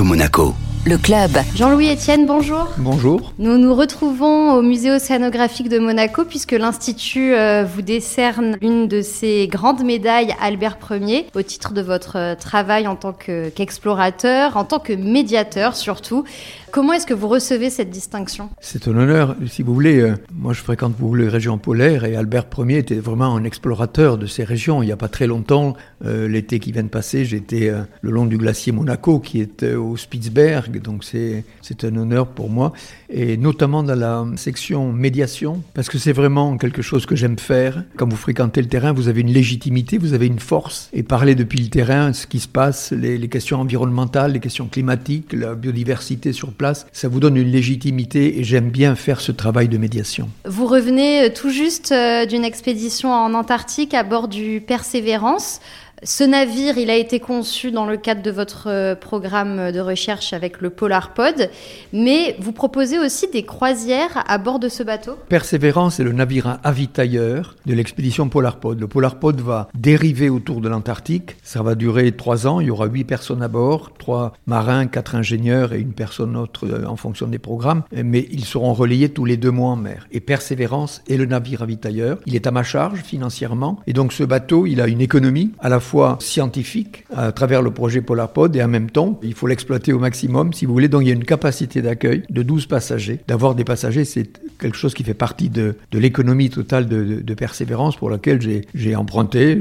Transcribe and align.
Monaco. 0.00 0.71
Le 0.84 0.98
club. 0.98 1.30
Jean-Louis 1.54 1.92
Etienne, 1.92 2.26
bonjour. 2.26 2.66
Bonjour. 2.76 3.32
Nous 3.38 3.56
nous 3.56 3.72
retrouvons 3.72 4.54
au 4.54 4.62
musée 4.62 4.90
océanographique 4.90 5.68
de 5.68 5.78
Monaco 5.78 6.24
puisque 6.24 6.50
l'Institut 6.50 7.34
euh, 7.34 7.62
vous 7.64 7.82
décerne 7.82 8.56
une 8.60 8.88
de 8.88 9.00
ses 9.00 9.46
grandes 9.46 9.84
médailles 9.84 10.34
Albert 10.40 10.78
Ier 10.90 11.26
au 11.36 11.42
titre 11.42 11.72
de 11.72 11.82
votre 11.82 12.18
euh, 12.18 12.34
travail 12.34 12.88
en 12.88 12.96
tant 12.96 13.12
qu'explorateur, 13.12 14.56
en 14.56 14.64
tant 14.64 14.80
que 14.80 14.92
médiateur 14.92 15.76
surtout. 15.76 16.24
Comment 16.72 16.94
est-ce 16.94 17.06
que 17.06 17.14
vous 17.14 17.28
recevez 17.28 17.70
cette 17.70 17.90
distinction? 17.90 18.48
C'est 18.60 18.88
un 18.88 18.96
honneur. 18.96 19.36
Si 19.46 19.62
vous 19.62 19.74
voulez, 19.74 20.00
euh, 20.00 20.16
moi 20.34 20.52
je 20.52 20.62
fréquente 20.62 20.96
beaucoup 20.98 21.14
les 21.14 21.28
régions 21.28 21.58
polaires 21.58 22.04
et 22.04 22.16
Albert 22.16 22.46
Ier 22.58 22.78
était 22.78 22.96
vraiment 22.96 23.36
un 23.36 23.44
explorateur 23.44 24.18
de 24.18 24.26
ces 24.26 24.42
régions. 24.42 24.82
Il 24.82 24.86
n'y 24.86 24.92
a 24.92 24.96
pas 24.96 25.08
très 25.08 25.28
longtemps, 25.28 25.74
l'été 26.04 26.58
qui 26.58 26.72
vient 26.72 26.82
de 26.82 26.88
passer, 26.88 27.24
j'étais 27.24 27.70
le 28.00 28.10
long 28.10 28.26
du 28.26 28.36
glacier 28.36 28.72
Monaco 28.72 29.20
qui 29.20 29.40
est 29.40 29.62
au 29.62 29.96
Spitzberg 29.96 30.71
donc 30.80 31.04
c'est 31.04 31.44
un 31.84 31.96
honneur 31.96 32.26
pour 32.28 32.50
moi, 32.50 32.72
et 33.10 33.36
notamment 33.36 33.82
dans 33.82 33.98
la 33.98 34.24
section 34.36 34.92
médiation, 34.92 35.62
parce 35.74 35.88
que 35.88 35.98
c'est 35.98 36.12
vraiment 36.12 36.56
quelque 36.56 36.82
chose 36.82 37.06
que 37.06 37.16
j'aime 37.16 37.38
faire. 37.38 37.84
Quand 37.96 38.08
vous 38.08 38.16
fréquentez 38.16 38.62
le 38.62 38.68
terrain, 38.68 38.92
vous 38.92 39.08
avez 39.08 39.20
une 39.20 39.32
légitimité, 39.32 39.98
vous 39.98 40.14
avez 40.14 40.26
une 40.26 40.38
force, 40.38 40.88
et 40.92 41.02
parler 41.02 41.34
depuis 41.34 41.60
le 41.60 41.68
terrain, 41.68 42.12
ce 42.12 42.26
qui 42.26 42.40
se 42.40 42.48
passe, 42.48 42.92
les, 42.92 43.28
questions 43.28 43.60
environnementales, 43.60 44.32
les 44.32 44.40
questions 44.40 44.66
climatiques, 44.66 45.32
la 45.32 45.54
biodiversité 45.54 46.32
sur 46.32 46.52
place, 46.52 46.86
ça 46.92 47.08
vous 47.08 47.20
donne 47.20 47.36
une 47.36 47.50
légitimité, 47.50 48.38
et 48.38 48.44
j'aime 48.44 48.70
bien 48.70 48.94
faire 48.94 49.20
ce 49.20 49.32
travail 49.32 49.68
de 49.68 49.78
médiation. 49.78 50.28
Vous 50.44 50.66
revenez 50.66 51.24
euh, 51.24 51.28
tout 51.34 51.50
juste 51.50 51.92
euh, 51.92 52.26
d'une 52.26 52.44
expédition 52.44 53.12
en 53.12 53.34
Antarctique 53.34 53.94
à 53.94 54.02
bord 54.02 54.28
du 54.28 54.60
Persévérance. 54.60 55.60
Ce 56.04 56.24
navire, 56.24 56.78
il 56.78 56.90
a 56.90 56.96
été 56.96 57.20
conçu 57.20 57.70
dans 57.70 57.86
le 57.86 57.96
cadre 57.96 58.22
de 58.22 58.32
votre 58.32 58.68
euh, 58.68 58.96
programme 58.96 59.70
de 59.70 59.78
recherche 59.78 60.32
avec 60.32 60.60
le 60.60 60.70
Polarpod, 60.70 61.48
mais 61.92 62.34
vous 62.40 62.50
proposez 62.50 62.98
aussi 62.98 63.30
des 63.30 63.44
croisières 63.44 64.24
à 64.26 64.38
bord 64.38 64.58
de 64.58 64.68
ce 64.68 64.82
bateau? 64.82 65.12
Persévérance 65.28 66.00
est 66.00 66.02
le 66.02 66.10
navire 66.10 66.58
avitailleur 66.64 67.54
de 67.66 67.74
l'expédition 67.74 68.28
Polarpod. 68.28 68.80
Le 68.80 68.88
Polarpod 68.88 69.40
va 69.40 69.68
dériver 69.76 70.28
autour 70.28 70.60
de 70.60 70.68
l'Antarctique. 70.68 71.36
Ça 71.44 71.62
va 71.62 71.76
durer 71.76 72.10
trois 72.10 72.48
ans. 72.48 72.58
Il 72.58 72.66
y 72.66 72.70
aura 72.70 72.86
huit 72.86 73.04
personnes 73.04 73.42
à 73.42 73.46
bord, 73.46 73.92
trois 73.96 74.32
marins, 74.46 74.88
quatre 74.88 75.14
ingénieurs 75.14 75.72
et 75.72 75.78
une 75.78 75.92
personne 75.92 76.36
autre 76.36 76.66
euh, 76.66 76.84
en 76.84 76.96
fonction 76.96 77.28
des 77.28 77.38
programmes. 77.38 77.84
Mais 77.92 78.26
ils 78.32 78.44
seront 78.44 78.72
relayés 78.72 79.10
tous 79.10 79.24
les 79.24 79.36
deux 79.36 79.52
mois 79.52 79.70
en 79.70 79.76
mer. 79.76 80.08
Et 80.10 80.18
Persévérance 80.18 81.00
est 81.08 81.16
le 81.16 81.26
navire 81.26 81.62
avitailleur. 81.62 82.18
Il 82.26 82.34
est 82.34 82.48
à 82.48 82.50
ma 82.50 82.64
charge 82.64 83.02
financièrement. 83.02 83.78
Et 83.86 83.92
donc 83.92 84.12
ce 84.12 84.24
bateau, 84.24 84.66
il 84.66 84.80
a 84.80 84.88
une 84.88 85.00
économie 85.00 85.52
à 85.60 85.68
la 85.68 85.78
fois 85.78 85.91
scientifique 86.20 87.04
à 87.14 87.32
travers 87.32 87.62
le 87.62 87.70
projet 87.70 88.00
Polarpod 88.00 88.54
et 88.56 88.62
en 88.62 88.68
même 88.68 88.90
temps, 88.90 89.20
il 89.22 89.34
faut 89.34 89.46
l'exploiter 89.46 89.92
au 89.92 89.98
maximum 89.98 90.52
si 90.52 90.66
vous 90.66 90.72
voulez. 90.72 90.88
Donc 90.88 91.02
il 91.02 91.08
y 91.08 91.10
a 91.10 91.14
une 91.14 91.24
capacité 91.24 91.82
d'accueil 91.82 92.22
de 92.30 92.42
12 92.42 92.66
passagers. 92.66 93.20
D'avoir 93.28 93.54
des 93.54 93.64
passagers, 93.64 94.04
c'est 94.04 94.28
quelque 94.58 94.76
chose 94.76 94.94
qui 94.94 95.04
fait 95.04 95.14
partie 95.14 95.50
de, 95.50 95.74
de 95.90 95.98
l'économie 95.98 96.50
totale 96.50 96.88
de, 96.88 97.20
de, 97.20 97.34
persévérance 97.34 97.96
pour 97.96 98.10
laquelle 98.10 98.40
j'ai 98.74 98.96
emprunté. 98.96 99.60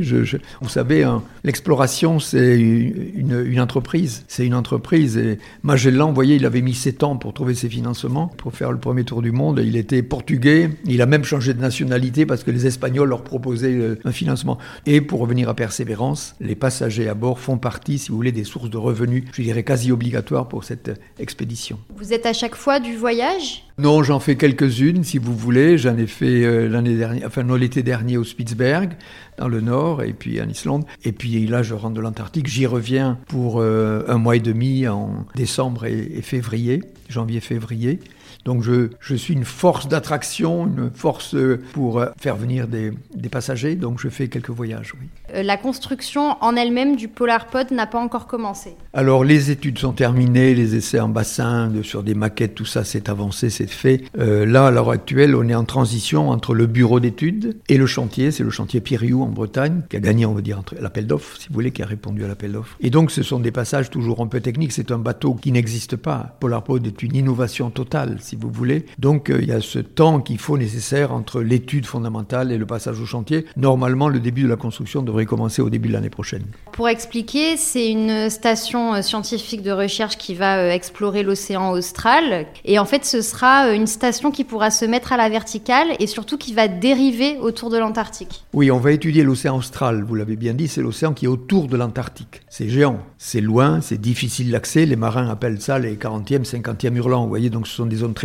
Vous 0.62 0.70
savez, 0.70 1.04
hein, 1.04 1.24
l'exploration, 1.44 2.20
c'est 2.20 2.60
une, 2.60 3.44
une, 3.46 3.60
entreprise. 3.60 4.24
C'est 4.28 4.46
une 4.46 4.54
entreprise. 4.54 5.18
Et 5.18 5.40
Magellan, 5.64 6.10
vous 6.10 6.16
voyez, 6.16 6.36
il 6.36 6.46
avait 6.46 6.62
mis 6.62 6.74
7 6.74 7.04
ans 7.04 7.16
pour 7.18 7.34
trouver 7.34 7.56
ses 7.56 7.70
financements, 7.70 8.28
pour 8.28 8.54
faire 8.54 8.72
le 8.72 8.78
premier 8.78 9.04
tour 9.04 9.22
du 9.22 9.32
monde. 9.32 9.62
Il 9.64 9.76
était 9.76 10.04
portugais. 10.04 10.70
Il 10.86 11.02
a 11.02 11.06
même 11.06 11.24
changé 11.24 11.54
de 11.54 11.62
nationalité 11.62 12.26
parce 12.26 12.44
que 12.44 12.52
les 12.52 12.68
Espagnols 12.68 13.10
leur 13.10 13.24
proposaient 13.24 13.74
euh, 13.74 14.00
un 14.06 14.12
financement. 14.12 14.58
Et 14.86 15.02
pour 15.02 15.20
revenir 15.20 15.50
à 15.50 15.56
persévérance, 15.56 16.21
les 16.40 16.56
passagers 16.56 17.08
à 17.08 17.14
bord 17.14 17.40
font 17.40 17.58
partie, 17.58 17.98
si 17.98 18.10
vous 18.10 18.16
voulez, 18.16 18.32
des 18.32 18.44
sources 18.44 18.70
de 18.70 18.78
revenus, 18.78 19.24
je 19.34 19.42
dirais 19.42 19.64
quasi 19.64 19.92
obligatoires 19.92 20.48
pour 20.48 20.64
cette 20.64 21.00
expédition. 21.20 21.80
Vous 21.96 22.14
êtes 22.14 22.26
à 22.26 22.34
chaque 22.34 22.56
fois 22.56 22.80
du 22.80 22.96
voyage? 22.96 23.64
Non, 23.78 24.04
j'en 24.04 24.20
fais 24.20 24.36
quelques-unes, 24.36 25.04
si 25.04 25.18
vous 25.18 25.36
voulez. 25.36 25.78
J'en 25.78 25.98
ai 25.98 26.08
fait 26.08 26.44
euh, 26.44 26.68
l'année 26.68 26.96
dernière, 26.96 27.28
enfin 27.28 27.44
non, 27.44 27.56
l'été 27.56 27.84
dernier 27.84 28.18
au 28.18 28.24
Spitzberg, 28.24 28.94
dans 29.38 29.48
le 29.48 29.62
nord, 29.62 30.04
et 30.04 30.14
puis 30.14 30.42
en 30.42 30.48
Islande. 30.48 30.86
Et 31.04 31.12
puis 31.12 31.48
là, 31.48 31.64
je 31.64 31.74
rentre 31.74 31.96
de 31.96 32.02
l'Antarctique. 32.02 32.48
J'y 32.48 32.66
reviens 32.66 33.18
pour 33.28 33.60
euh, 33.60 34.04
un 34.08 34.18
mois 34.18 34.36
et 34.36 34.40
demi 34.40 34.88
en 34.88 35.26
décembre 35.36 35.86
et 35.86 36.22
février, 36.22 36.84
janvier-février. 37.10 38.00
Donc 38.46 38.64
je, 38.64 38.90
je 39.00 39.16
suis 39.16 39.34
une 39.34 39.46
force 39.46 39.88
d'attraction, 39.88 40.66
une 40.68 40.92
force 40.94 41.36
pour 41.74 42.00
euh, 42.00 42.08
faire 42.20 42.36
venir 42.36 42.68
des, 42.68 42.92
des, 43.16 43.30
passagers, 43.30 43.76
donc 43.76 44.00
je 44.00 44.10
fais 44.10 44.28
quelques 44.28 44.50
voyages, 44.50 44.94
oui. 45.00 45.08
Euh, 45.34 45.44
la 45.44 45.58
construction 45.58 46.38
en 46.42 46.56
elle-même 46.56 46.96
du 46.96 47.08
Polarpod 47.08 47.72
n'a 47.72 47.88
pas 47.88 48.00
encore 48.00 48.28
commencé 48.28 48.76
Alors 48.94 49.24
les 49.24 49.52
études 49.52 49.78
sont 49.78 49.94
terminées, 49.94 50.54
les 50.54 50.76
essais 50.76 51.00
en 51.00 51.10
bassin, 51.10 51.68
de, 51.68 51.82
sur 51.84 52.04
des 52.04 52.16
maquettes, 52.16 52.56
tout 52.56 52.66
ça 52.66 52.84
c'est 52.84 53.10
avancé, 53.10 53.50
c'est 53.50 53.70
fait. 53.70 54.04
Euh, 54.18 54.46
là, 54.46 54.68
à 54.68 54.72
l'heure 54.72 54.90
actuelle, 54.90 55.36
on 55.36 55.48
est 55.48 55.56
en 55.56 55.66
transition 55.66 56.30
entre 56.30 56.54
le 56.54 56.66
bureau 56.66 57.00
d'études 57.00 57.58
et 57.70 57.78
le 57.78 57.86
chantier, 57.86 58.32
c'est 58.32 58.44
le 58.44 58.50
chantier 58.50 58.82
Piriou 58.82 59.24
en 59.24 59.30
Bretagne, 59.30 59.82
qui 59.90 59.98
a 59.98 60.00
gagné, 60.00 60.26
on 60.26 60.34
va 60.34 60.42
dire, 60.42 60.62
l'appel 60.80 61.08
d'offres, 61.08 61.38
si 61.38 61.48
vous 61.48 61.54
voulez, 61.54 61.72
qui 61.72 61.84
a 61.84 61.86
répondu 61.86 62.24
à 62.26 62.28
l'appel 62.28 62.54
d'offres. 62.54 62.76
Et 62.82 62.90
donc 62.90 63.12
ce 63.12 63.24
sont 63.24 63.40
des 63.40 63.52
passages 63.52 63.90
toujours 63.90 64.22
un 64.22 64.28
peu 64.28 64.42
techniques, 64.42 64.72
c'est 64.72 64.92
un 64.92 65.00
bateau 65.00 65.36
qui 65.36 65.52
n'existe 65.52 65.96
pas. 65.96 66.36
Polarpod 66.40 66.86
est 66.86 67.04
une 67.04 67.16
innovation 67.16 67.70
totale 67.70 68.18
si 68.32 68.38
vous 68.38 68.50
voulez. 68.50 68.86
Donc 68.98 69.30
euh, 69.30 69.40
il 69.42 69.50
y 69.50 69.52
a 69.52 69.60
ce 69.60 69.80
temps 69.80 70.22
qu'il 70.22 70.38
faut 70.38 70.58
nécessaire 70.58 71.12
entre 71.12 71.42
l'étude 71.42 71.86
fondamentale 71.86 72.54
et 72.54 72.58
le 72.58 72.66
passage 72.66 72.98
au 73.02 73.06
chantier. 73.06 73.46
Normalement, 73.58 74.08
le 74.08 74.22
début 74.22 74.44
de 74.44 74.48
la 74.48 74.56
construction 74.56 75.02
devrait 75.02 75.26
commencer 75.26 75.62
au 75.62 75.70
début 75.70 75.90
de 75.90 75.94
l'année 75.94 76.10
prochaine. 76.10 76.44
Pour 76.72 76.88
expliquer, 76.88 77.58
c'est 77.58 77.92
une 77.92 78.30
station 78.30 78.94
euh, 78.94 79.02
scientifique 79.02 79.64
de 79.64 79.72
recherche 79.72 80.18
qui 80.18 80.34
va 80.34 80.60
euh, 80.60 80.72
explorer 80.72 81.24
l'océan 81.24 81.72
austral. 81.72 82.46
Et 82.64 82.80
en 82.80 82.86
fait, 82.86 83.04
ce 83.04 83.22
sera 83.22 83.74
une 83.74 83.88
station 83.88 84.32
qui 84.32 84.46
pourra 84.46 84.72
se 84.72 84.86
mettre 84.86 85.12
à 85.12 85.18
la 85.18 85.28
verticale 85.28 85.90
et 86.00 86.08
surtout 86.08 86.38
qui 86.38 86.54
va 86.54 86.70
dériver 86.70 87.38
autour 87.38 87.70
de 87.70 87.78
l'Antarctique. 87.78 88.46
Oui, 88.54 88.72
on 88.72 88.80
va 88.80 88.94
étudier 88.94 89.24
l'océan 89.24 89.58
austral, 89.58 90.04
vous 90.04 90.16
l'avez 90.16 90.38
bien 90.38 90.54
dit, 90.54 90.70
c'est 90.70 90.82
l'océan 90.82 91.12
qui 91.12 91.26
est 91.26 91.28
autour 91.28 91.68
de 91.68 91.76
l'Antarctique. 91.76 92.42
C'est 92.48 92.70
géant, 92.70 93.00
c'est 93.18 93.42
loin, 93.42 93.82
c'est 93.82 94.00
difficile 94.00 94.52
d'accès. 94.52 94.86
Les 94.86 94.96
marins 94.96 95.28
appellent 95.28 95.62
ça 95.62 95.80
les 95.80 95.96
40e, 95.96 96.46
50e 96.46 96.96
hurlants, 96.96 97.24
vous 97.24 97.30
voyez, 97.30 97.50
donc 97.50 97.68
ce 97.68 97.76
sont 97.76 97.86
des 97.86 97.98
zones 97.98 98.14
très 98.14 98.21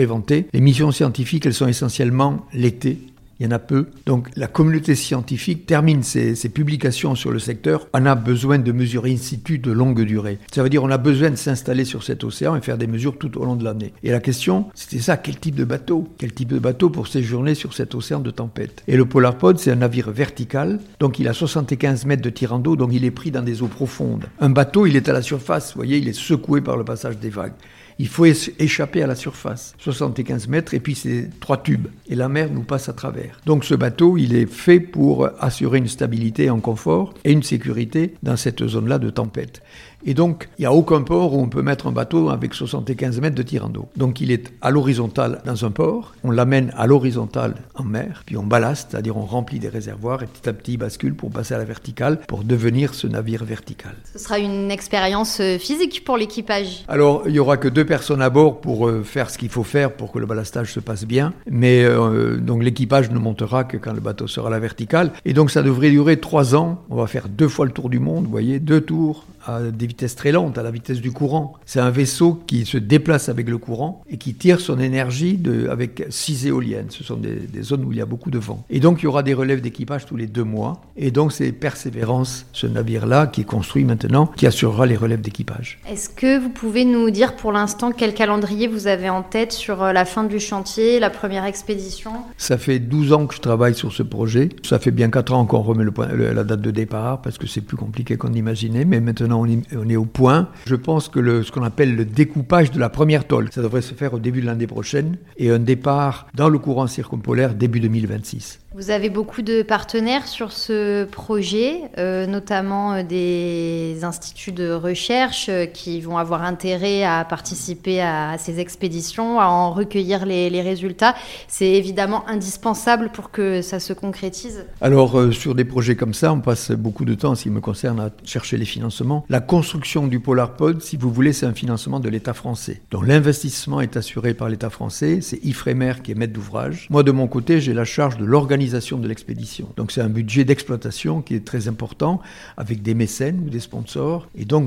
Les 0.53 0.61
missions 0.61 0.91
scientifiques, 0.93 1.47
elles 1.47 1.55
sont 1.55 1.69
essentiellement 1.69 2.47
l'été 2.53 2.99
il 3.39 3.45
y 3.45 3.49
en 3.49 3.53
a 3.53 3.59
peu. 3.59 3.87
Donc 4.07 4.29
la 4.37 4.47
communauté 4.47 4.95
scientifique 4.95 5.67
termine 5.67 6.03
ses, 6.03 6.34
publications 6.49 7.15
sur 7.15 7.31
le 7.31 7.39
secteur. 7.39 7.87
On 7.93 8.06
a 8.06 8.15
besoin 8.15 8.59
de 8.59 8.73
mesurer 8.73 9.12
in 9.12 9.17
situ 9.17 9.59
de 9.59 9.73
longue 9.73 10.03
durée. 10.03 10.39
Ça 10.55 10.62
veut 10.62 10.71
dire 10.71 10.83
on 10.83 10.91
a 10.91 10.99
besoin 10.99 11.31
de 11.31 11.37
s'installer 11.37 11.85
sur 11.85 12.03
cet 12.03 12.25
océan 12.25 12.56
et 12.56 12.61
faire 12.61 12.79
des 12.79 12.87
mesures 12.87 13.19
tout 13.19 13.37
au 13.39 13.45
long 13.45 13.56
de 13.56 13.65
l'année. 13.65 13.93
Et 14.03 14.11
la 14.11 14.21
question, 14.21 14.67
c'était 14.75 15.03
ça, 15.03 15.17
quel 15.17 15.39
type 15.39 15.55
de 15.55 15.65
bateau? 15.65 16.09
Quel 16.19 16.33
type 16.33 16.49
de 16.49 16.59
bateau 16.59 16.89
pour 16.89 17.09
séjourner 17.09 17.55
sur 17.55 17.75
cet 17.75 17.95
océan 17.95 18.21
de 18.21 18.31
tempête? 18.31 18.83
Et 18.89 18.97
le 18.97 19.05
Polarpod, 19.05 19.59
c'est 19.59 19.71
un 19.71 19.77
navire 19.77 20.11
vertical, 20.11 20.81
donc 21.01 21.19
il 21.19 21.29
a 21.29 21.33
75 21.33 22.06
mètres 22.06 22.23
de 22.23 22.31
tirant 22.31 22.59
d'eau, 22.59 22.77
donc 22.77 22.91
il 22.93 23.05
est 23.05 23.11
pris 23.11 23.31
dans 23.31 23.43
des 23.43 23.62
eaux 23.62 23.69
profondes. 23.69 24.27
Un 24.41 24.51
bateau, 24.51 24.87
il 24.87 24.97
est 24.97 25.09
à 25.09 25.12
la 25.12 25.23
surface, 25.23 25.73
vous 25.73 25.79
voyez, 25.79 25.99
il 25.99 26.09
est 26.09 26.19
secoué 26.19 26.61
par 26.61 26.77
le 26.77 26.85
passage 26.85 27.19
des 27.19 27.31
vagues 27.31 27.53
il 27.99 28.09
faut 28.09 28.27
échapper 28.27 29.03
à 29.03 29.07
la 29.07 29.15
surface, 29.15 29.75
75 29.79 30.49
mètres, 30.49 30.75
et 30.75 30.81
puis 30.81 30.95
c'est 30.95 31.31
trois 31.41 31.62
tubes, 31.62 31.87
et 32.09 32.15
la 32.15 32.29
mer 32.29 32.51
nous 32.51 32.62
passe 32.62 32.89
à 32.89 32.93
travers. 32.93 33.41
Donc 33.47 33.65
ce 33.65 33.75
bateau, 33.75 34.17
il 34.17 34.34
est 34.34 34.51
fait 34.51 34.81
pour 34.81 35.29
assurer 35.41 35.79
une 35.79 35.89
stabilité, 35.89 36.49
un 36.49 36.61
confort 36.61 37.15
et 37.25 37.33
une 37.33 37.43
sécurité 37.43 38.15
dans 38.23 38.37
cette 38.37 38.67
zone-là 38.67 38.99
de 38.99 39.11
tempête. 39.11 39.62
Et 40.05 40.15
donc, 40.15 40.49
il 40.59 40.62
n'y 40.62 40.67
a 40.67 40.73
aucun 40.73 41.03
port 41.03 41.34
où 41.34 41.41
on 41.41 41.49
peut 41.49 41.62
mettre 41.62 41.87
un 41.87 41.93
bateau 41.93 42.31
avec 42.31 42.55
75 42.55 43.21
mètres 43.21 43.34
de 43.34 43.43
tirant 43.43 43.69
d'eau. 43.69 43.89
Donc, 43.97 44.21
il 44.21 44.31
est 44.31 44.53
à 44.61 44.71
l'horizontale 44.71 45.41
dans 45.45 45.65
un 45.65 45.71
port, 45.71 46.15
on 46.23 46.31
l'amène 46.31 46.73
à 46.77 46.87
l'horizontale 46.87 47.55
en 47.75 47.84
mer, 47.84 48.23
puis 48.27 48.37
on 48.37 48.45
ballaste, 48.45 48.91
c'est-à-dire 48.91 49.17
on 49.17 49.25
remplit 49.25 49.59
des 49.59 49.69
réservoirs 49.69 50.23
et 50.23 50.27
petit 50.27 50.49
à 50.49 50.53
petit 50.53 50.73
il 50.73 50.77
bascule 50.79 51.15
pour 51.15 51.31
passer 51.31 51.55
à 51.55 51.59
la 51.59 51.65
verticale, 51.65 52.21
pour 52.29 52.45
devenir 52.45 52.95
ce 52.95 53.06
navire 53.06 53.45
vertical. 53.45 53.95
Ce 54.12 54.19
sera 54.19 54.39
une 54.39 54.71
expérience 54.71 55.39
euh, 55.41 55.59
physique 55.59 56.05
pour 56.05 56.17
l'équipage 56.17 56.85
Alors, 56.89 57.23
il 57.27 57.33
n'y 57.33 57.39
aura 57.39 57.56
que 57.56 57.69
deux 57.69 57.85
personnes 57.85 58.23
à 58.23 58.31
bord 58.31 58.61
pour 58.61 58.88
euh, 58.88 59.03
faire 59.03 59.31
ce 59.31 59.38
qu'il 59.38 59.49
faut 59.49 59.65
faire 59.65 59.93
pour 59.93 60.12
que 60.12 60.19
le 60.19 60.26
ballastage 60.26 60.73
se 60.73 60.81
passe 60.81 61.05
bien, 61.05 61.32
mais 61.50 61.85
euh, 61.85 62.37
donc 62.37 62.62
l'équipage 62.62 63.11
ne 63.11 63.19
montera 63.19 63.65
que 63.65 63.76
quand 63.76 63.93
le 63.93 64.00
bateau 64.00 64.26
sera 64.26 64.49
à 64.49 64.50
la 64.50 64.59
verticale. 64.59 65.12
Et 65.25 65.32
donc, 65.32 65.50
ça 65.50 65.62
devrait 65.62 65.91
durer 65.91 66.19
trois 66.19 66.55
ans. 66.55 66.82
On 66.91 66.97
va 66.97 67.06
faire 67.06 67.29
deux 67.29 67.49
fois 67.49 67.67
le 67.67 67.73
tour 67.73 67.88
du 67.88 67.99
monde, 67.99 68.25
vous 68.25 68.31
voyez, 68.31 68.61
deux 68.61 68.81
tours 68.81 69.25
à 69.46 69.62
des 69.62 69.87
vitesses 69.87 70.16
très 70.16 70.32
lentes, 70.32 70.58
à 70.58 70.62
la 70.62 70.70
vitesse 70.70 71.00
du 71.00 71.12
courant. 71.12 71.54
C'est 71.64 71.81
un 71.81 71.90
vaisseau 71.90 72.40
qui 72.46 72.66
se 72.66 72.78
déplace 72.78 73.28
avec 73.28 73.48
le 73.48 73.58
courant 73.58 74.02
et 74.08 74.19
qui 74.19 74.34
tire 74.34 74.60
son 74.60 74.78
énergie 74.78 75.34
de, 75.34 75.69
avec 75.69 76.04
six 76.10 76.46
éoliennes. 76.46 76.87
Ce 76.90 77.04
sont 77.04 77.16
des, 77.16 77.34
des, 77.34 77.62
zones 77.62 77.84
où 77.84 77.93
il 77.93 77.98
y 77.98 78.02
a 78.02 78.06
beaucoup 78.06 78.31
de 78.31 78.38
vent. 78.38 78.64
Et 78.70 78.81
donc 78.81 79.00
il 79.00 79.04
y 79.04 79.06
aura 79.06 79.22
des 79.22 79.34
relèves 79.34 79.60
d'équipage 79.60 80.06
tous 80.06 80.16
les 80.16 80.26
deux 80.26 80.44
mois. 80.44 80.81
Et 80.96 81.10
donc 81.10 81.32
c'est 81.32 81.52
Persévérance, 81.52 82.46
ce 82.52 82.66
navire-là, 82.66 83.26
qui 83.26 83.43
est 83.43 83.44
construit 83.44 83.84
maintenant, 83.84 84.26
qui 84.37 84.46
assurera 84.46 84.87
les 84.87 84.96
relèves 84.96 85.20
d'équipage. 85.20 85.78
Est-ce 85.88 86.08
que 86.08 86.38
vous 86.38 86.50
pouvez 86.50 86.84
nous 86.84 87.10
dire 87.10 87.37
pour 87.37 87.52
l'instant 87.52 87.93
quel 87.93 88.14
calendrier 88.14 88.69
vous 88.69 88.87
avez 88.87 89.10
en 89.10 89.22
tête 89.22 89.52
sur 89.52 89.82
euh, 89.82 89.93
la 89.93 90.04
fin 90.04 90.25
du 90.25 90.40
chantier, 90.40 91.00
la 91.00 91.10
première 91.10 91.44
expédition? 91.44 92.12
Ça 92.37 92.58
fait 92.58 92.78
12 92.78 93.12
ans 93.12 93.26
que 93.26 93.34
je 93.34 93.40
travaille 93.40 93.75
sur 93.75 93.93
ce 93.93 94.02
projet. 94.02 94.48
Ça 94.62 94.78
fait 94.78 94.90
bien 94.90 95.10
4 95.10 95.32
ans 95.32 95.46
qu'on 95.46 95.60
remet 95.60 95.84
le 95.84 95.93
point, 95.93 96.08
la 96.08 96.44
date 96.44 96.60
de 96.60 96.70
départ 96.70 97.22
parce 97.22 97.38
que 97.38 97.46
c'est 97.46 97.60
plus 97.60 97.76
compliqué 97.76 98.16
qu'on 98.16 98.32
imaginait. 98.32 98.84
Mais 98.84 99.00
maintenant 99.00 99.36
on 99.37 99.88
est, 99.88 99.97
au 99.97 100.05
point. 100.05 100.49
Je 100.67 100.75
pense 100.75 101.09
que 101.09 101.43
ce 101.43 101.53
qu'on 101.53 101.62
appelle 101.62 101.94
le 101.94 102.05
découpage 102.05 102.71
de 102.71 102.79
la 102.79 102.88
première 102.88 103.27
tôle, 103.27 103.49
ça 103.53 103.62
devrait 103.62 103.83
se 103.83 103.94
faire 103.94 104.15
au 104.15 104.19
début 104.19 104.41
de 104.41 104.47
l'année 104.47 104.67
prochaine 104.67 105.17
et 105.37 105.50
un 105.50 105.59
départ 105.59 106.27
dans 106.35 106.49
le 106.49 106.59
courant 106.59 106.87
circumpolaire 106.87 107.55
début 107.55 107.81
2026. 107.81 108.61
Vous 108.76 108.90
avez 108.90 109.08
beaucoup 109.08 109.40
de 109.40 109.62
partenaires 109.62 110.26
sur 110.26 110.52
ce 110.52 111.05
projet, 111.05 111.81
euh, 111.96 112.26
notamment 112.26 112.93
euh, 112.93 113.02
des 113.02 114.00
instituts 114.02 114.52
de 114.52 114.70
recherche 114.70 115.46
euh, 115.49 115.64
qui 115.64 116.02
vont 116.02 116.19
avoir 116.19 116.43
intérêt 116.43 117.02
à 117.02 117.25
participer 117.25 118.02
à, 118.02 118.37
ces 118.37 118.61
expéditions, 118.61 119.40
à 119.40 119.46
en 119.46 119.73
recueillir 119.73 120.26
les, 120.26 120.61
résultats. 120.61 121.14
C'est 121.49 121.70
évidemment 121.70 122.28
indispensable 122.28 123.08
pour 123.14 123.31
que 123.31 123.62
ça 123.62 123.81
se 123.81 123.94
concrétise. 123.94 124.67
Alors, 124.82 125.32
sur 125.32 125.55
des 125.55 125.64
projets 125.64 125.96
comme 125.96 126.12
ça, 126.12 126.31
on 126.34 126.40
passe 126.40 126.70
beaucoup 126.70 127.06
de 127.06 127.14
temps, 127.14 127.32
qui 127.32 127.49
me 127.49 127.61
concerne, 127.61 127.99
à 127.99 128.11
chercher 128.25 128.58
les 128.58 128.67
financements. 128.67 129.25
La 129.31 129.40
construction 129.40 130.06
du 130.06 130.20
PolarPod, 130.20 130.82
si 130.82 130.99
vous 130.99 131.11
voulez, 131.11 131.32
c'est 131.32 131.46
un 131.46 131.55
financement 131.55 131.99
de 131.99 132.11
l'État 132.11 132.34
français. 132.34 132.82
Donc, 132.90 133.06
l'investissement 133.06 133.81
est 133.81 133.96
assuré 133.96 134.34
par 134.34 134.50
l'État 134.50 134.69
français. 134.69 135.20
C'est 135.22 135.43
Ifremer 135.44 135.94
qui 136.05 136.12
est 136.12 136.14
maître 136.14 136.34
d'ouvrage. 136.34 136.88
Moi, 136.90 137.02
de 137.02 137.12
mon 137.12 137.26
côté, 137.26 137.58
j'ai 137.62 137.72
la 137.72 137.84
charge 137.84 138.19
de 138.19 138.26
l'organisation 138.26 138.66
de 138.71 139.09
l'expédition. 139.09 139.69
Donc 139.77 139.93
c'est 139.93 140.01
un 140.01 140.09
budget 140.09 140.45
d'exploitation 140.45 141.23
qui 141.23 141.35
est 141.35 141.45
très 141.45 141.69
important 141.69 142.21
avec 142.57 142.83
des 142.83 142.95
mécènes 142.95 143.43
ou 143.47 143.51
des 143.51 143.61
sponsors. 143.61 144.29
Et 144.37 144.45
donc 144.45 144.65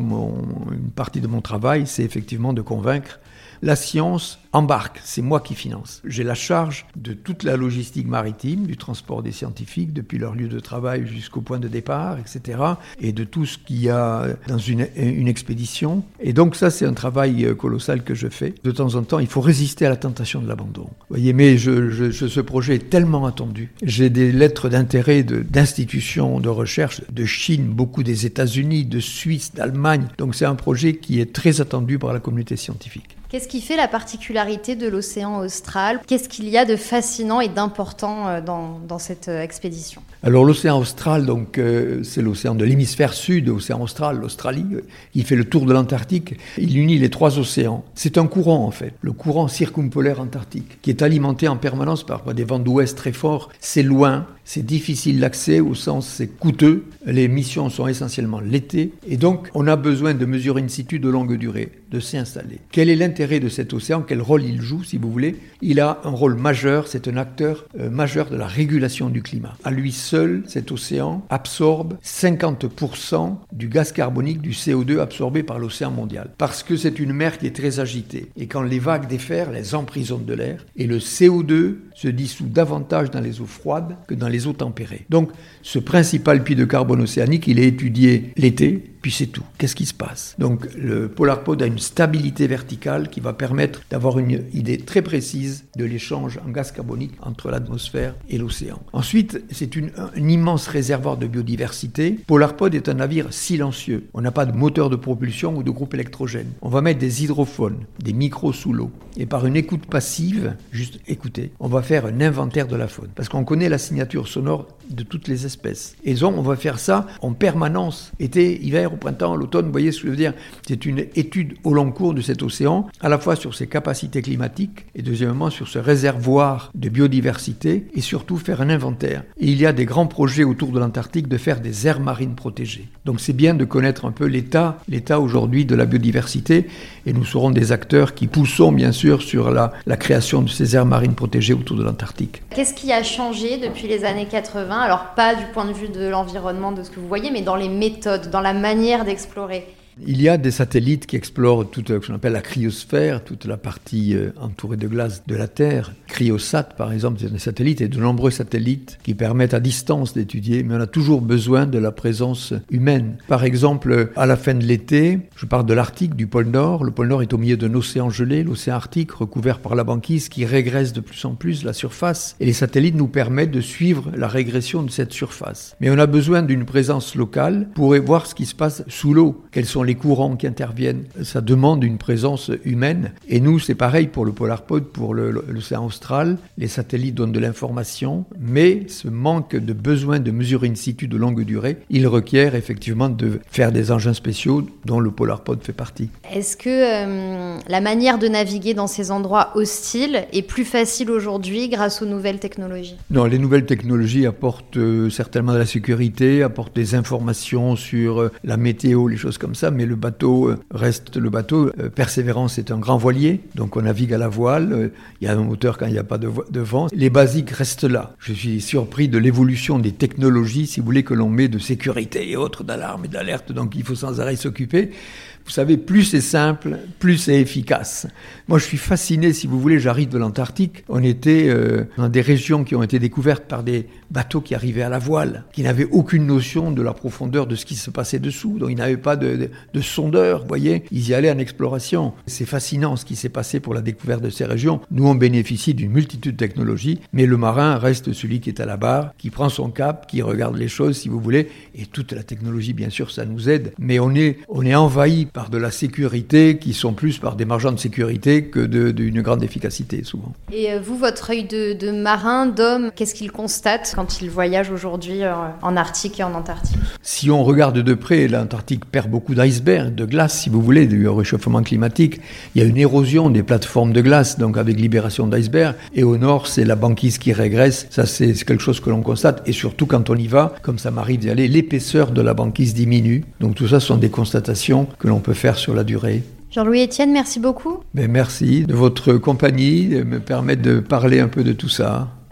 une 0.72 0.92
partie 0.92 1.22
de 1.22 1.28
mon 1.28 1.42
travail, 1.42 1.86
c'est 1.86 2.04
effectivement 2.04 2.54
de 2.54 2.62
convaincre 2.62 3.20
la 3.62 3.76
science 3.76 4.40
embarque, 4.52 5.00
c'est 5.04 5.22
moi 5.22 5.42
qui 5.42 5.54
finance. 5.54 6.02
J'ai 6.06 6.24
la 6.24 6.34
charge 6.34 6.86
de 6.96 7.14
toute 7.14 7.44
la 7.44 7.56
logistique 7.56 8.08
maritime, 8.08 8.66
du 8.66 8.78
transport 8.78 9.22
des 9.22 9.32
scientifiques 9.32 9.94
depuis 9.94 10.18
leur 10.18 10.34
lieu 10.34 10.48
de 10.48 10.60
travail 10.60 11.06
jusqu'au 11.06 11.42
point 11.42 11.60
de 11.60 11.68
départ, 11.68 12.18
etc. 12.18 12.60
Et 13.00 13.12
de 13.12 13.24
tout 13.24 13.46
ce 13.46 13.58
qu'il 13.58 13.82
y 13.82 13.90
a 13.90 14.28
dans 14.48 14.58
une, 14.58 14.88
expédition. 15.28 16.04
Et 16.20 16.34
donc 16.34 16.56
ça, 16.56 16.72
c'est 16.72 16.86
un 16.86 16.94
travail 16.94 17.46
euh, 17.46 17.54
colossal 17.54 18.04
que 18.04 18.16
je 18.16 18.28
fais. 18.28 18.56
De 18.64 18.72
temps 18.72 18.96
en 18.96 19.04
temps, 19.04 19.20
il 19.20 19.28
faut 19.28 19.42
résister 19.42 19.86
à 19.86 19.90
la 19.90 19.96
tentation 19.96 20.42
de 20.42 20.48
l'abandon. 20.48 20.90
Voyez, 21.10 21.34
mais 21.34 21.58
ce 21.58 22.40
projet 22.40 22.76
est 22.76 22.90
tellement 22.90 23.26
attendu. 23.26 23.72
J'ai 23.84 24.10
des 24.10 24.32
lettres 24.32 24.70
d'intérêt 24.70 25.24
d'institutions 25.24 26.40
de 26.40 26.50
recherche 26.50 27.02
de 27.12 27.26
Chine, 27.26 27.68
beaucoup 27.68 28.02
des 28.02 28.26
États-Unis, 28.26 28.86
de 28.86 29.00
Suisse, 29.00 29.54
d'Allemagne. 29.54 30.08
Donc 30.18 30.36
c'est 30.36 30.46
un 30.46 30.56
projet 30.56 30.96
qui 30.96 31.20
est 31.20 31.34
très 31.34 31.62
attendu 31.62 32.00
par 32.00 32.14
la 32.14 32.20
communauté 32.20 32.56
scientifique. 32.56 33.19
Qu'est-ce 33.30 33.48
qui 33.48 33.62
fait 33.62 33.78
la 33.78 33.88
particularité 33.88 34.76
de 34.76 34.88
l'océan 34.88 35.38
austral? 35.38 36.02
Qu'est-ce 36.08 36.28
qu'il 36.28 36.50
y 36.50 36.58
a 36.58 36.66
de 36.66 36.76
fascinant 36.76 37.42
et 37.42 37.48
d'important 37.48 38.28
euh, 38.28 38.42
dans, 38.42 38.80
dans, 38.80 38.98
cette 38.98 39.28
euh, 39.28 39.44
expédition? 39.44 40.02
Alors 40.24 40.44
l'océan 40.44 40.80
austral, 40.80 41.28
donc 41.28 41.60
euh, 41.60 42.02
c'est 42.02 42.24
l'océan 42.24 42.56
de 42.56 42.66
l'hémisphère 42.66 43.14
sud, 43.14 43.46
l'océan 43.46 43.82
austral, 43.82 44.18
l'Australie. 44.18 44.66
Il 45.14 45.26
fait 45.26 45.36
le 45.36 45.46
tour 45.46 45.68
de 45.68 45.74
l'Antarctique. 45.74 46.40
Il 46.58 46.76
unit 46.76 46.98
les 46.98 47.12
trois 47.12 47.38
océans. 47.38 47.86
C'est 47.94 48.18
un 48.18 48.26
courant 48.26 48.66
en 48.66 48.72
fait, 48.72 48.96
le 49.02 49.12
courant 49.12 49.48
circumpolaire 49.48 50.20
antarctique, 50.20 50.82
qui 50.82 50.90
est 50.90 51.04
alimenté 51.04 51.48
en 51.48 51.58
permanence 51.58 52.04
par 52.04 52.34
des 52.34 52.44
vents 52.44 52.58
d'ouest 52.58 52.98
très 52.98 53.12
forts. 53.14 53.50
C'est 53.60 53.84
loin, 53.84 54.26
c'est 54.50 54.66
difficile 54.66 55.20
d'accès 55.20 55.60
au 55.60 55.76
sens 55.76 56.08
c'est 56.08 56.26
coûteux. 56.26 56.86
Les 57.06 57.28
missions 57.28 57.70
sont 57.70 57.88
essentiellement 57.88 58.40
l'été 58.40 58.94
et 59.08 59.16
donc 59.16 59.48
on 59.54 59.68
a 59.68 59.76
besoin 59.76 60.16
de 60.16 60.26
mesures 60.26 60.58
in 60.58 60.68
situ 60.68 60.98
de 60.98 61.08
longue 61.08 61.38
durée, 61.38 61.72
de 61.92 62.00
s'y 62.00 62.18
installer. 62.18 62.60
Quel 62.72 62.90
est 62.90 62.96
l'intérêt 62.96 63.40
de 63.40 63.48
cet 63.48 63.74
océan? 63.74 64.02
Quel 64.02 64.24
rôle 64.24 64.44
il 64.44 64.60
joue 64.60 64.84
si 64.84 64.98
vous 64.98 65.12
voulez? 65.12 65.36
Il 65.62 65.80
a 65.80 66.02
un 66.04 66.10
rôle 66.10 66.34
majeur, 66.34 66.88
c'est 66.88 67.08
un 67.08 67.18
acteur 67.18 67.68
euh, 67.80 67.92
majeur 67.92 68.32
de 68.32 68.38
la 68.38 68.48
régulation 68.48 69.10
du 69.10 69.22
climat. 69.22 69.56
À 69.64 69.70
lui 69.70 69.92
seul, 69.92 70.42
cet 70.48 70.72
océan 70.72 71.24
absorbe 71.30 71.98
50% 72.04 73.36
du 73.52 73.68
gaz 73.68 73.92
carbonique, 73.92 74.42
du 74.42 74.52
CO2 74.52 75.00
absorbé 75.00 75.44
par 75.44 75.60
l'océan 75.60 75.92
mondial. 75.92 76.32
Parce 76.40 76.64
que 76.64 76.76
c'est 76.76 76.98
une 76.98 77.14
mer 77.14 77.38
qui 77.38 77.46
est 77.46 77.56
très 77.56 77.80
agitée 77.80 78.32
et 78.36 78.48
quand 78.48 78.64
les 78.64 78.80
vagues 78.80 79.08
déferlent, 79.08 79.56
elles 79.56 79.76
emprisonnent 79.76 80.26
de 80.26 80.34
l'air 80.34 80.66
et 80.76 80.88
le 80.88 80.98
CO2 80.98 81.76
se 81.94 82.08
dissout 82.08 82.48
davantage 82.48 83.12
dans 83.12 83.22
les 83.22 83.42
eaux 83.42 83.46
froides 83.46 83.96
que 84.08 84.16
dans 84.16 84.28
les 84.28 84.39
eaux 84.48 84.54
tempérées. 84.54 85.06
Donc, 85.10 85.32
ce 85.62 85.80
principal 85.80 86.44
puits 86.44 86.56
de 86.56 86.66
carbone 86.66 87.02
océanique, 87.02 87.48
il 87.48 87.60
est 87.60 87.68
étudié 87.68 88.32
l'été, 88.38 88.84
puis 89.02 89.12
c'est 89.12 89.28
tout. 89.28 89.44
Qu'est-ce 89.58 89.76
qui 89.76 89.86
se 89.86 89.94
passe? 89.94 90.36
Donc 90.40 90.68
le 90.76 91.08
Polar 91.08 91.44
Pod 91.44 91.62
a 91.62 91.66
une 91.66 91.80
stabilité 91.80 92.48
verticale 92.48 93.10
qui 93.10 93.20
va 93.20 93.34
permettre 93.34 93.82
d'avoir 93.90 94.20
une 94.20 94.44
idée 94.54 94.78
très 94.78 95.02
précise 95.02 95.66
de 95.76 95.86
l'échange 95.86 96.40
en 96.46 96.50
gaz 96.50 96.72
carbonique 96.72 97.14
entre 97.22 97.50
l'atmosphère 97.50 98.16
et 98.30 98.38
l'océan. 98.38 98.80
Ensuite, 98.94 99.42
c'est 99.52 99.72
un 99.78 100.28
immense 100.28 100.68
réservoir 100.68 101.18
de 101.18 101.28
biodiversité. 101.28 102.18
Polar 102.28 102.56
Pod 102.56 102.76
est 102.76 102.90
un 102.90 102.96
navire 102.96 103.34
silencieux. 103.34 104.08
On 104.14 104.22
n'a 104.22 104.32
pas 104.32 104.46
de 104.46 104.56
moteur 104.56 104.90
de 104.90 104.96
propulsion 104.96 105.56
ou 105.56 105.64
de 105.64 105.72
groupe 105.72 105.94
électrogène. 105.94 106.52
On 106.62 106.70
va 106.70 106.82
mettre 106.82 107.00
des 107.00 107.24
hydrophones, 107.24 107.86
des 108.00 108.14
micros 108.14 108.54
sous 108.54 108.74
l'eau. 108.74 108.92
Et 109.18 109.26
par 109.26 109.46
une 109.46 109.56
écoute 109.56 109.86
passive, 109.86 110.56
juste 110.72 111.00
écouter, 111.08 111.52
on 111.60 111.68
va 111.68 111.82
faire 111.82 112.06
un 112.06 112.22
inventaire 112.22 112.68
de 112.68 112.76
la 112.76 112.88
faune. 112.88 113.10
Parce 113.16 113.28
qu'on 113.28 113.44
connaît 113.44 113.70
la 113.70 113.78
signature 113.78 114.28
sonore 114.28 114.68
de 114.90 115.04
toutes 115.04 115.28
les 115.28 115.46
espèces. 115.46 115.96
Et 116.04 116.14
donc, 116.14 116.38
on 116.38 116.42
va 116.42 116.56
faire 116.56 116.80
ça 116.80 117.08
en 117.22 117.34
permanence, 117.34 118.12
été, 118.20 118.64
hiver, 118.64 118.89
au 118.94 118.98
printemps, 118.98 119.34
à 119.34 119.38
l'automne, 119.38 119.66
vous 119.66 119.72
voyez 119.72 119.92
ce 119.92 120.02
que 120.02 120.08
je 120.08 120.12
veux 120.12 120.18
dire 120.18 120.34
C'est 120.68 120.86
une 120.86 121.06
étude 121.16 121.56
au 121.64 121.74
long 121.74 121.92
cours 121.92 122.14
de 122.14 122.22
cet 122.22 122.44
océan, 122.44 122.88
à 123.02 123.10
la 123.10 123.18
fois 123.18 123.36
sur 123.36 123.56
ses 123.56 123.68
capacités 123.68 124.22
climatiques 124.22 124.86
et 124.96 125.02
deuxièmement 125.02 125.50
sur 125.50 125.68
ce 125.68 125.80
réservoir 125.80 126.72
de 126.76 126.90
biodiversité 126.90 127.88
et 127.94 128.02
surtout 128.02 128.38
faire 128.38 128.62
un 128.62 128.70
inventaire. 128.70 129.24
Et 129.38 129.48
il 129.48 129.60
y 129.60 129.66
a 129.66 129.74
des 129.74 129.86
grands 129.86 130.08
projets 130.08 130.44
autour 130.44 130.72
de 130.72 130.80
l'Antarctique 130.80 131.28
de 131.28 131.38
faire 131.38 131.60
des 131.60 131.88
aires 131.88 132.00
marines 132.00 132.36
protégées. 132.36 132.90
Donc 133.06 133.20
c'est 133.20 133.34
bien 133.34 133.54
de 133.54 133.66
connaître 133.66 134.06
un 134.06 134.12
peu 134.12 134.26
l'état, 134.26 134.78
l'état 134.88 135.20
aujourd'hui 135.20 135.66
de 135.66 135.76
la 135.76 135.86
biodiversité 135.86 136.68
et 137.06 137.14
nous 137.14 137.26
serons 137.26 137.52
des 137.52 137.72
acteurs 137.72 138.14
qui 138.14 138.28
poussons 138.28 138.72
bien 138.72 138.92
sûr 138.92 139.22
sur 139.22 139.52
la, 139.52 139.72
la 139.86 139.98
création 139.98 140.42
de 140.42 140.50
ces 140.50 140.76
aires 140.76 140.86
marines 140.86 141.16
protégées 141.16 141.54
autour 141.54 141.78
de 141.78 141.84
l'Antarctique. 141.84 142.42
Qu'est-ce 142.50 142.74
qui 142.74 142.92
a 142.92 143.04
changé 143.04 143.58
depuis 143.58 143.88
les 143.88 144.06
années 144.06 144.28
80 144.30 144.78
Alors 144.78 145.14
pas 145.16 145.36
du 145.36 145.46
point 145.54 145.66
de 145.66 145.74
vue 145.74 145.90
de 145.90 146.08
l'environnement, 146.08 146.72
de 146.72 146.84
ce 146.84 146.90
que 146.90 147.00
vous 147.00 147.08
voyez, 147.08 147.32
mais 147.32 147.42
dans 147.42 147.56
les 147.56 147.70
méthodes, 147.70 148.30
dans 148.30 148.42
la 148.42 148.54
manière 148.54 148.79
d'explorer. 149.06 149.79
Il 150.06 150.22
y 150.22 150.30
a 150.30 150.38
des 150.38 150.52
satellites 150.52 151.06
qui 151.06 151.16
explorent 151.18 151.70
toute 151.70 151.90
ce 151.90 152.08
qu'on 152.08 152.16
appelle 152.16 152.34
la 152.34 152.42
cryosphère, 152.42 153.24
toute 153.24 153.46
la 153.46 153.58
partie 153.58 154.16
euh, 154.16 154.32
entourée 154.40 154.78
de 154.78 154.88
glace 154.88 155.24
de 155.28 155.36
la 155.36 155.48
Terre. 155.48 155.94
Cryosat, 156.08 156.64
par 156.64 156.94
exemple, 156.94 157.20
c'est 157.20 157.34
un 157.34 157.38
satellite 157.38 157.82
et 157.82 157.90
de 157.90 158.00
nombreux 158.00 158.32
satellites 158.32 158.98
qui 159.04 159.14
permettent 159.14 159.54
à 159.54 159.60
distance 159.60 160.14
d'étudier, 160.14 160.64
mais 160.64 160.76
on 160.76 160.80
a 160.80 160.88
toujours 160.88 161.22
besoin 161.22 161.66
de 161.66 161.78
la 161.78 161.92
présence 161.92 162.54
humaine. 162.72 163.18
Par 163.28 163.44
exemple, 163.44 164.12
à 164.16 164.26
la 164.26 164.38
fin 164.38 164.54
de 164.54 164.64
l'été, 164.64 165.20
je 165.36 165.46
parle 165.46 165.66
de 165.66 165.74
l'Arctique, 165.74 166.16
du 166.16 166.28
pôle 166.28 166.48
Nord. 166.48 166.84
Le 166.84 166.92
pôle 166.92 167.10
Nord 167.10 167.22
est 167.22 167.34
au 167.34 167.38
milieu 167.38 167.58
d'un 167.58 167.74
océan 167.74 168.10
gelé, 168.10 168.44
l'océan 168.44 168.76
Arctique, 168.76 169.12
recouvert 169.12 169.60
par 169.60 169.76
la 169.76 169.84
banquise 169.84 170.30
qui 170.30 170.46
régresse 170.46 170.94
de 170.94 171.02
plus 171.02 171.24
en 171.26 171.36
plus 171.36 171.64
la 171.64 171.74
surface. 171.74 172.36
Et 172.40 172.46
les 172.46 172.54
satellites 172.54 172.96
nous 172.96 173.08
permettent 173.08 173.52
de 173.52 173.62
suivre 173.62 174.12
la 174.16 174.28
régression 174.28 174.82
de 174.82 174.92
cette 174.92 175.12
surface. 175.12 175.76
Mais 175.82 175.90
on 175.90 175.98
a 175.98 176.08
besoin 176.08 176.42
d'une 176.42 176.66
présence 176.66 177.16
locale 177.16 177.70
pour 177.76 177.96
voir 177.96 178.26
ce 178.26 178.36
qui 178.36 178.46
se 178.46 178.56
passe 178.56 178.84
sous 178.88 179.14
l'eau. 179.14 179.44
Quels 179.52 179.66
sont 179.66 179.84
courants 179.96 180.36
qui 180.36 180.48
interviennent. 180.48 181.06
Ça 181.24 181.42
demande 181.42 181.84
une 181.84 181.98
présence 181.98 182.52
humaine. 182.66 183.12
Et 183.28 183.40
nous, 183.40 183.60
c'est 183.60 183.76
pareil 183.76 184.08
pour 184.08 184.26
le 184.26 184.32
Polarpod, 184.32 184.86
pour 184.86 185.14
l'océan 185.14 185.86
austral. 185.86 186.38
Les 186.58 186.68
satellites 186.68 187.16
donnent 187.16 187.32
de 187.32 187.40
l'information, 187.40 188.26
mais 188.40 188.84
ce 188.88 189.08
manque 189.08 189.56
de 189.56 189.74
besoin 189.74 190.20
de 190.20 190.32
mesurer 190.32 190.68
in 190.68 190.76
situ 190.76 191.08
de 191.08 191.18
longue 191.18 191.44
durée, 191.44 191.78
il 191.90 192.08
requiert 192.08 192.56
effectivement 192.56 193.10
de 193.10 193.40
faire 193.50 193.72
des 193.72 193.92
engins 193.92 194.14
spéciaux 194.14 194.66
dont 194.86 195.00
le 195.00 195.12
Polarpod 195.12 195.62
fait 195.64 195.74
partie. 195.74 196.10
Est-ce 196.34 196.58
que 196.58 196.70
euh, 196.70 197.58
la 197.68 197.82
manière 197.82 198.20
de 198.20 198.28
naviguer 198.28 198.74
dans 198.74 198.88
ces 198.88 199.12
endroits 199.12 199.52
hostiles 199.56 200.26
est 200.34 200.42
plus 200.42 200.66
facile 200.66 201.12
aujourd'hui 201.12 201.70
grâce 201.70 202.02
aux 202.02 202.06
nouvelles 202.06 202.40
technologies? 202.40 202.98
Non, 203.12 203.26
les 203.26 203.40
nouvelles 203.40 203.66
technologies 203.66 204.26
apportent 204.26 204.78
euh, 204.78 205.10
certainement 205.10 205.54
de 205.54 205.58
la 205.58 205.66
sécurité, 205.66 206.44
apportent 206.44 206.76
des 206.76 206.96
informations 206.96 207.76
sur 207.76 208.22
euh, 208.22 208.32
la 208.44 208.58
météo, 208.58 209.08
les 209.08 209.18
choses 209.18 209.38
comme 209.38 209.56
ça, 209.56 209.69
mais 209.72 209.86
le 209.86 209.96
bateau 209.96 210.50
euh, 210.50 210.58
reste 210.72 211.18
le 211.18 211.30
bateau. 211.30 211.72
Euh, 211.80 211.90
Persévérance 211.90 212.58
est 212.58 212.72
un 212.72 212.78
grand 212.78 212.98
voilier, 212.98 213.42
donc 213.56 213.76
on 213.76 213.82
navigue 213.82 214.14
à 214.14 214.18
la 214.18 214.28
voile. 214.28 214.74
Euh, 214.74 214.90
il 215.22 215.26
y 215.26 215.28
a 215.28 215.34
un 215.34 215.44
moteur 215.44 215.78
quand 215.78 215.86
il 215.86 215.94
n'y 215.94 216.00
a 216.00 216.04
pas 216.04 216.18
de, 216.18 216.28
vent. 216.60 216.88
Les 216.94 217.10
basiques 217.10 217.52
restent 217.52 217.84
là. 217.84 218.16
Je 218.20 218.34
suis 218.34 218.62
surpris 218.62 219.08
de 219.08 219.18
l'évolution 219.18 219.80
des 219.80 219.92
technologies, 219.92 220.68
si 220.68 220.80
vous 220.80 220.86
voulez, 220.86 221.04
que 221.04 221.14
l'on 221.14 221.30
met 221.30 221.48
de 221.48 221.60
sécurité 221.60 222.30
et 222.30 222.36
autres, 222.36 222.64
d'alarme 222.64 223.06
et 223.06 223.08
d'alerte, 223.10 223.52
donc 223.52 223.76
il 223.76 223.84
faut 223.84 223.96
sans 223.96 224.20
arrêt 224.20 224.36
s'occuper. 224.36 224.92
Vous 225.46 225.52
savez, 225.52 225.78
plus 225.78 226.04
c'est 226.04 226.22
simple, 226.22 226.78
plus 227.00 227.18
c'est 227.18 227.42
efficace. 227.42 228.08
Moi, 228.48 228.60
je 228.60 228.66
suis 228.66 228.78
fasciné, 228.78 229.34
si 229.34 229.48
vous 229.48 229.60
voulez, 229.60 229.80
j'arrive 229.80 230.10
de 230.10 230.18
l'Antarctique. 230.18 230.84
On 230.90 231.04
était 231.04 231.48
euh, 231.50 231.86
dans 231.98 232.10
des 232.10 232.22
régions 232.22 232.64
qui 232.64 232.76
ont 232.76 232.84
été 232.84 233.00
découvertes 233.00 233.46
par 233.46 233.64
des 233.64 233.88
bateaux 234.12 234.42
qui 234.42 234.56
arrivaient 234.56 234.84
à 234.84 234.90
la 234.90 235.00
voile, 235.00 235.46
qui 235.54 235.64
n'avaient 235.64 235.88
aucune 235.90 236.26
notion 236.26 236.72
de 236.72 236.82
la 236.82 236.94
profondeur 236.94 237.48
de 237.48 237.56
ce 237.56 237.66
qui 237.66 237.76
se 237.76 237.90
passait 237.90 238.20
dessous. 238.20 238.60
Donc, 238.60 238.70
ils 238.70 238.78
n'avaient 238.78 238.98
pas 238.98 239.16
de, 239.16 239.36
de, 239.36 239.50
de 239.74 239.82
sondeur, 239.82 240.42
vous 240.42 240.48
voyez. 240.48 240.84
Ils 240.92 241.10
y 241.10 241.14
allaient 241.14 241.32
en 241.32 241.40
exploration. 241.40 242.14
C'est 242.28 242.46
fascinant 242.46 242.96
ce 242.96 243.06
qui 243.06 243.16
s'est 243.16 243.30
passé 243.30 243.60
pour 243.60 243.74
la 243.74 243.82
découverte 243.82 244.22
de 244.22 244.30
ces 244.30 244.46
régions. 244.46 244.82
Nous, 244.92 245.08
on 245.08 245.16
bénéficie 245.16 245.74
d'une 245.74 245.92
multitude 245.92 246.34
de 246.34 246.38
technologies, 246.38 247.00
mais 247.14 247.26
le 247.26 247.38
marin 247.38 247.78
reste 247.78 248.14
celui 248.14 248.40
qui 248.40 248.50
est 248.50 248.60
à 248.60 248.66
la 248.66 248.78
barre, 248.78 249.14
qui 249.18 249.30
prend 249.30 249.50
son 249.50 249.70
cap, 249.70 250.08
qui 250.08 250.22
regarde 250.22 250.58
les 250.58 250.68
choses, 250.68 250.98
si 250.98 251.10
vous 251.10 251.20
voulez. 251.20 251.50
Et 251.76 251.86
toute 251.86 252.12
la 252.12 252.24
technologie, 252.24 252.74
bien 252.74 252.90
sûr, 252.90 253.12
ça 253.12 253.26
nous 253.26 253.50
aide. 253.50 253.74
Mais 253.80 254.00
on 254.00 254.14
est, 254.14 254.38
on 254.48 254.66
est 254.66 254.76
envahi 254.76 255.28
par 255.34 255.50
de 255.50 255.58
la 255.58 255.72
sécurité 255.72 256.58
qui 256.58 256.74
sont 256.74 256.94
plus 256.94 257.18
par 257.18 257.36
des 257.36 257.46
margents 257.46 257.72
de 257.72 257.80
sécurité 257.80 258.46
que 258.46 258.66
d'une 258.66 259.22
grande 259.22 259.44
efficacité, 259.44 260.04
souvent. 260.04 260.34
Et 260.52 260.72
euh, 260.72 260.80
vous, 260.80 260.98
votre 260.98 261.30
œil 261.30 261.44
de, 261.44 261.74
de 261.74 261.92
marin, 261.92 262.48
d'homme, 262.48 262.92
qu'est-ce 262.96 263.14
qu'il 263.14 263.32
constate 263.32 263.94
quand 263.96 264.22
il 264.22 264.30
voyage 264.30 264.72
aujourd'hui 264.72 265.24
euh, 265.24 265.34
en 265.62 265.78
Arctique 265.78 266.20
et 266.20 266.24
en 266.24 266.34
Antarctique? 266.34 266.78
Si 267.02 267.30
on 267.30 267.44
regarde 267.44 267.80
de 267.80 267.94
près, 267.94 268.28
l'Antarctique 268.28 268.86
perd 268.86 269.10
beaucoup 269.10 269.36
d'icebergs, 269.36 269.94
de 269.94 270.06
glace, 270.06 270.40
si 270.40 270.50
vous 270.50 270.62
voulez, 270.62 270.88
du 270.88 271.08
réchauffement 271.08 271.62
climatique. 271.64 272.22
Il 272.56 272.62
y 272.62 272.66
a 272.66 272.68
une 272.68 272.78
érosion 272.78 273.30
des 273.30 273.44
plateformes 273.44 273.94
de 273.94 274.02
glace, 274.02 274.38
donc 274.38 274.58
avec 274.58 274.80
libération 274.80 275.28
d'icebergs. 275.28 275.76
Et 275.94 276.04
au 276.04 276.18
nord, 276.18 276.48
c'est 276.48 276.66
la 276.66 276.76
banquise 276.76 277.18
qui 277.18 277.34
régresse. 277.34 277.88
Ça, 277.90 278.06
c'est 278.06 278.34
quelque 278.46 278.64
chose 278.64 278.80
que 278.80 278.90
l'on 278.90 279.02
constate. 279.02 279.42
Et 279.48 279.52
surtout, 279.52 279.86
quand 279.86 280.10
on 280.10 280.16
y 280.16 280.28
va, 280.28 280.56
comme 280.62 280.80
ça 280.80 280.92
m'arrive 280.92 281.20
d'y 281.20 281.30
aller, 281.30 281.48
l'épaisseur 281.48 282.12
de 282.12 282.22
la 282.22 282.34
banquise 282.34 282.74
diminue. 282.74 283.24
Donc 283.40 283.56
tout 283.56 283.68
ça, 283.68 283.80
ce 283.80 283.88
sont 283.88 283.98
des 283.98 284.10
constatations 284.10 284.88
que 284.98 285.08
l'on 285.08 285.19
peut 285.20 285.34
faire 285.34 285.58
sur 285.58 285.74
la 285.74 285.84
durée. 285.84 286.24
Jean-Louis 286.52 286.84
Etienne, 286.84 287.12
merci 287.12 287.40
beaucoup. 287.40 287.84
Mais 287.94 288.08
merci 288.08 288.66
de 288.66 288.74
votre 288.74 289.14
compagnie, 289.14 289.88
de 289.88 290.04
me 290.04 290.20
permettre 290.20 290.62
de 290.64 290.80
parler 290.80 291.20
un 291.20 291.28
peu 291.28 291.44
de 291.44 291.54
tout 291.54 291.70
ça. 291.70 292.10